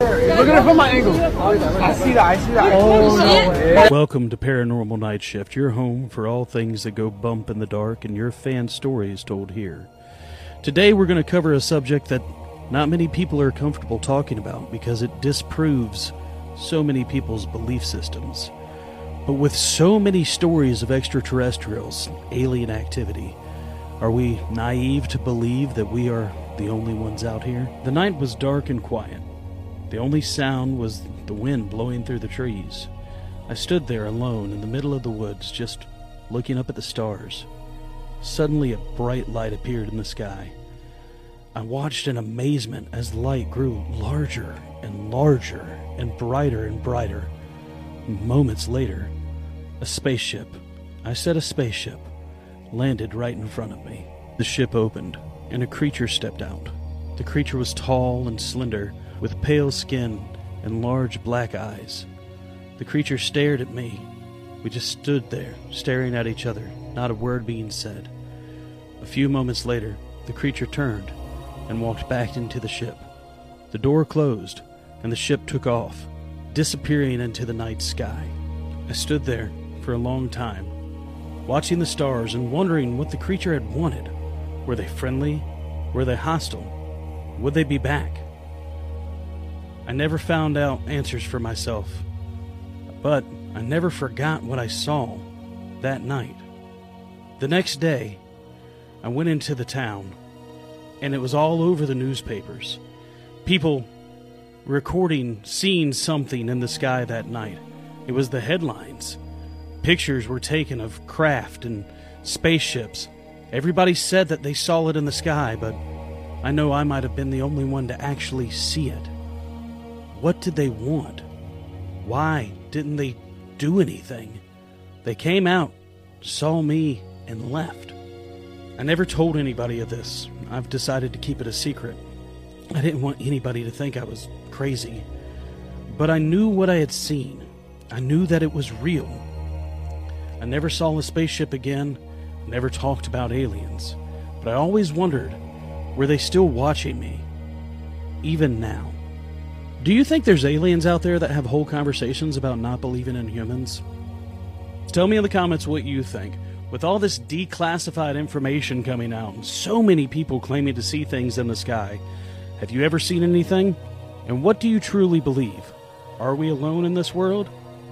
Look 0.00 0.46
at 0.46 0.58
it 0.58 0.62
from 0.62 0.76
my 0.76 0.90
angle. 0.90 1.12
I 1.20 1.92
see 1.92 2.12
that. 2.12 2.24
I 2.24 2.36
see 2.36 2.52
that. 2.52 2.72
Oh, 2.72 3.10
oh 3.10 3.16
no. 3.16 3.88
Welcome 3.90 4.30
to 4.30 4.36
Paranormal 4.36 4.96
Night 5.00 5.24
Shift, 5.24 5.56
your 5.56 5.70
home 5.70 6.08
for 6.08 6.28
all 6.28 6.44
things 6.44 6.84
that 6.84 6.92
go 6.92 7.10
bump 7.10 7.50
in 7.50 7.58
the 7.58 7.66
dark 7.66 8.04
and 8.04 8.16
your 8.16 8.30
fan 8.30 8.68
stories 8.68 9.24
told 9.24 9.50
here. 9.50 9.88
Today 10.62 10.92
we're 10.92 11.06
going 11.06 11.20
to 11.20 11.28
cover 11.28 11.52
a 11.52 11.60
subject 11.60 12.10
that 12.10 12.22
not 12.70 12.88
many 12.88 13.08
people 13.08 13.40
are 13.40 13.50
comfortable 13.50 13.98
talking 13.98 14.38
about 14.38 14.70
because 14.70 15.02
it 15.02 15.20
disproves 15.20 16.12
so 16.56 16.80
many 16.80 17.04
people's 17.04 17.46
belief 17.46 17.84
systems. 17.84 18.52
But 19.26 19.32
with 19.32 19.56
so 19.56 19.98
many 19.98 20.22
stories 20.22 20.84
of 20.84 20.92
extraterrestrials, 20.92 22.08
alien 22.30 22.70
activity, 22.70 23.34
are 24.00 24.12
we 24.12 24.38
naive 24.52 25.08
to 25.08 25.18
believe 25.18 25.74
that 25.74 25.90
we 25.90 26.08
are 26.08 26.32
the 26.56 26.68
only 26.68 26.94
ones 26.94 27.24
out 27.24 27.42
here? 27.42 27.68
The 27.82 27.90
night 27.90 28.16
was 28.16 28.36
dark 28.36 28.70
and 28.70 28.80
quiet. 28.80 29.20
The 29.90 29.98
only 29.98 30.20
sound 30.20 30.78
was 30.78 31.02
the 31.26 31.34
wind 31.34 31.70
blowing 31.70 32.04
through 32.04 32.18
the 32.18 32.28
trees. 32.28 32.88
I 33.48 33.54
stood 33.54 33.86
there 33.86 34.04
alone 34.04 34.52
in 34.52 34.60
the 34.60 34.66
middle 34.66 34.92
of 34.92 35.02
the 35.02 35.10
woods, 35.10 35.50
just 35.50 35.86
looking 36.30 36.58
up 36.58 36.68
at 36.68 36.74
the 36.74 36.82
stars. 36.82 37.46
Suddenly, 38.20 38.72
a 38.72 38.78
bright 38.96 39.28
light 39.28 39.52
appeared 39.52 39.88
in 39.88 39.96
the 39.96 40.04
sky. 40.04 40.52
I 41.54 41.62
watched 41.62 42.06
in 42.06 42.18
amazement 42.18 42.88
as 42.92 43.10
the 43.10 43.18
light 43.18 43.50
grew 43.50 43.84
larger 43.90 44.54
and 44.82 45.10
larger 45.10 45.62
and 45.96 46.16
brighter 46.18 46.66
and 46.66 46.82
brighter. 46.82 47.28
Moments 48.06 48.68
later, 48.68 49.08
a 49.80 49.86
spaceship, 49.86 50.48
I 51.04 51.14
said 51.14 51.36
a 51.36 51.40
spaceship, 51.40 51.98
landed 52.72 53.14
right 53.14 53.34
in 53.34 53.48
front 53.48 53.72
of 53.72 53.84
me. 53.84 54.06
The 54.36 54.44
ship 54.44 54.74
opened, 54.74 55.18
and 55.50 55.62
a 55.62 55.66
creature 55.66 56.08
stepped 56.08 56.42
out. 56.42 56.68
The 57.16 57.24
creature 57.24 57.56
was 57.56 57.72
tall 57.72 58.28
and 58.28 58.40
slender 58.40 58.92
with 59.20 59.40
pale 59.42 59.70
skin 59.70 60.20
and 60.62 60.82
large 60.82 61.22
black 61.22 61.54
eyes. 61.54 62.06
The 62.78 62.84
creature 62.84 63.18
stared 63.18 63.60
at 63.60 63.74
me. 63.74 64.00
We 64.62 64.70
just 64.70 64.88
stood 64.88 65.30
there, 65.30 65.54
staring 65.70 66.14
at 66.14 66.26
each 66.26 66.46
other, 66.46 66.68
not 66.94 67.10
a 67.10 67.14
word 67.14 67.46
being 67.46 67.70
said. 67.70 68.08
A 69.02 69.06
few 69.06 69.28
moments 69.28 69.66
later, 69.66 69.96
the 70.26 70.32
creature 70.32 70.66
turned 70.66 71.10
and 71.68 71.80
walked 71.80 72.08
back 72.08 72.36
into 72.36 72.60
the 72.60 72.68
ship. 72.68 72.96
The 73.70 73.78
door 73.78 74.04
closed, 74.04 74.62
and 75.02 75.12
the 75.12 75.16
ship 75.16 75.46
took 75.46 75.66
off, 75.66 76.06
disappearing 76.54 77.20
into 77.20 77.46
the 77.46 77.52
night 77.52 77.82
sky. 77.82 78.28
I 78.88 78.92
stood 78.92 79.24
there 79.24 79.50
for 79.82 79.92
a 79.92 79.98
long 79.98 80.28
time, 80.28 81.46
watching 81.46 81.78
the 81.78 81.86
stars 81.86 82.34
and 82.34 82.50
wondering 82.50 82.98
what 82.98 83.10
the 83.10 83.16
creature 83.16 83.54
had 83.54 83.72
wanted. 83.72 84.10
Were 84.66 84.76
they 84.76 84.88
friendly? 84.88 85.42
Were 85.94 86.04
they 86.04 86.16
hostile? 86.16 87.36
Would 87.38 87.54
they 87.54 87.64
be 87.64 87.78
back? 87.78 88.18
I 89.88 89.92
never 89.92 90.18
found 90.18 90.58
out 90.58 90.82
answers 90.86 91.24
for 91.24 91.40
myself, 91.40 91.90
but 93.02 93.24
I 93.54 93.62
never 93.62 93.88
forgot 93.88 94.42
what 94.42 94.58
I 94.58 94.66
saw 94.66 95.18
that 95.80 96.02
night. 96.02 96.36
The 97.40 97.48
next 97.48 97.76
day, 97.76 98.18
I 99.02 99.08
went 99.08 99.30
into 99.30 99.54
the 99.54 99.64
town, 99.64 100.14
and 101.00 101.14
it 101.14 101.18
was 101.18 101.32
all 101.32 101.62
over 101.62 101.86
the 101.86 101.94
newspapers. 101.94 102.78
People 103.46 103.88
recording 104.66 105.40
seeing 105.44 105.94
something 105.94 106.50
in 106.50 106.60
the 106.60 106.68
sky 106.68 107.06
that 107.06 107.26
night. 107.26 107.58
It 108.06 108.12
was 108.12 108.28
the 108.28 108.42
headlines. 108.42 109.16
Pictures 109.82 110.28
were 110.28 110.38
taken 110.38 110.82
of 110.82 111.06
craft 111.06 111.64
and 111.64 111.86
spaceships. 112.24 113.08
Everybody 113.52 113.94
said 113.94 114.28
that 114.28 114.42
they 114.42 114.52
saw 114.52 114.88
it 114.88 114.96
in 114.96 115.06
the 115.06 115.12
sky, 115.12 115.56
but 115.58 115.74
I 116.44 116.52
know 116.52 116.72
I 116.72 116.84
might 116.84 117.04
have 117.04 117.16
been 117.16 117.30
the 117.30 117.40
only 117.40 117.64
one 117.64 117.88
to 117.88 117.98
actually 117.98 118.50
see 118.50 118.90
it. 118.90 119.08
What 120.20 120.40
did 120.40 120.56
they 120.56 120.68
want? 120.68 121.22
Why 122.04 122.52
didn't 122.70 122.96
they 122.96 123.16
do 123.58 123.80
anything? 123.80 124.40
They 125.04 125.14
came 125.14 125.46
out, 125.46 125.72
saw 126.20 126.60
me, 126.60 127.02
and 127.26 127.52
left. 127.52 127.92
I 128.78 128.82
never 128.82 129.04
told 129.04 129.36
anybody 129.36 129.80
of 129.80 129.90
this. 129.90 130.28
I've 130.50 130.68
decided 130.68 131.12
to 131.12 131.18
keep 131.18 131.40
it 131.40 131.46
a 131.46 131.52
secret. 131.52 131.96
I 132.74 132.80
didn't 132.80 133.00
want 133.00 133.20
anybody 133.20 133.64
to 133.64 133.70
think 133.70 133.96
I 133.96 134.04
was 134.04 134.28
crazy. 134.50 135.02
But 135.96 136.10
I 136.10 136.18
knew 136.18 136.48
what 136.48 136.70
I 136.70 136.76
had 136.76 136.92
seen. 136.92 137.46
I 137.90 138.00
knew 138.00 138.26
that 138.26 138.42
it 138.42 138.52
was 138.52 138.72
real. 138.72 139.08
I 140.40 140.44
never 140.44 140.68
saw 140.68 140.98
a 140.98 141.02
spaceship 141.02 141.52
again, 141.52 141.98
never 142.46 142.70
talked 142.70 143.06
about 143.06 143.32
aliens. 143.32 143.96
But 144.42 144.50
I 144.50 144.54
always 144.54 144.92
wondered 144.92 145.34
were 145.96 146.06
they 146.06 146.18
still 146.18 146.48
watching 146.48 147.00
me? 147.00 147.20
Even 148.22 148.60
now. 148.60 148.92
Do 149.84 149.94
you 149.94 150.02
think 150.02 150.24
there's 150.24 150.44
aliens 150.44 150.86
out 150.86 151.02
there 151.02 151.20
that 151.20 151.30
have 151.30 151.46
whole 151.46 151.64
conversations 151.64 152.36
about 152.36 152.58
not 152.58 152.80
believing 152.80 153.14
in 153.14 153.28
humans? 153.28 153.80
Tell 154.92 155.06
me 155.06 155.16
in 155.16 155.22
the 155.22 155.28
comments 155.28 155.68
what 155.68 155.84
you 155.84 156.02
think. 156.02 156.34
With 156.72 156.82
all 156.82 156.98
this 156.98 157.18
declassified 157.18 158.18
information 158.18 158.82
coming 158.82 159.12
out, 159.12 159.34
and 159.34 159.46
so 159.46 159.80
many 159.80 160.08
people 160.08 160.40
claiming 160.40 160.74
to 160.74 160.82
see 160.82 161.04
things 161.04 161.38
in 161.38 161.46
the 161.46 161.54
sky, 161.54 162.00
have 162.58 162.72
you 162.72 162.82
ever 162.82 162.98
seen 162.98 163.22
anything? 163.22 163.76
And 164.26 164.42
what 164.42 164.58
do 164.58 164.68
you 164.68 164.80
truly 164.80 165.20
believe? 165.20 165.72
Are 166.18 166.34
we 166.34 166.48
alone 166.48 166.84
in 166.84 166.94
this 166.94 167.14
world? 167.14 167.48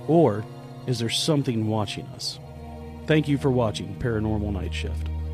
Or 0.09 0.45
is 0.89 0.99
there 0.99 1.09
something 1.09 1.69
watching 1.69 2.07
us? 2.09 2.41
Thank 3.07 3.29
you 3.29 3.39
for 3.39 3.51
watching 3.51 3.95
Paranormal 4.01 4.53
Night 4.53 4.75
Shift. 4.75 5.09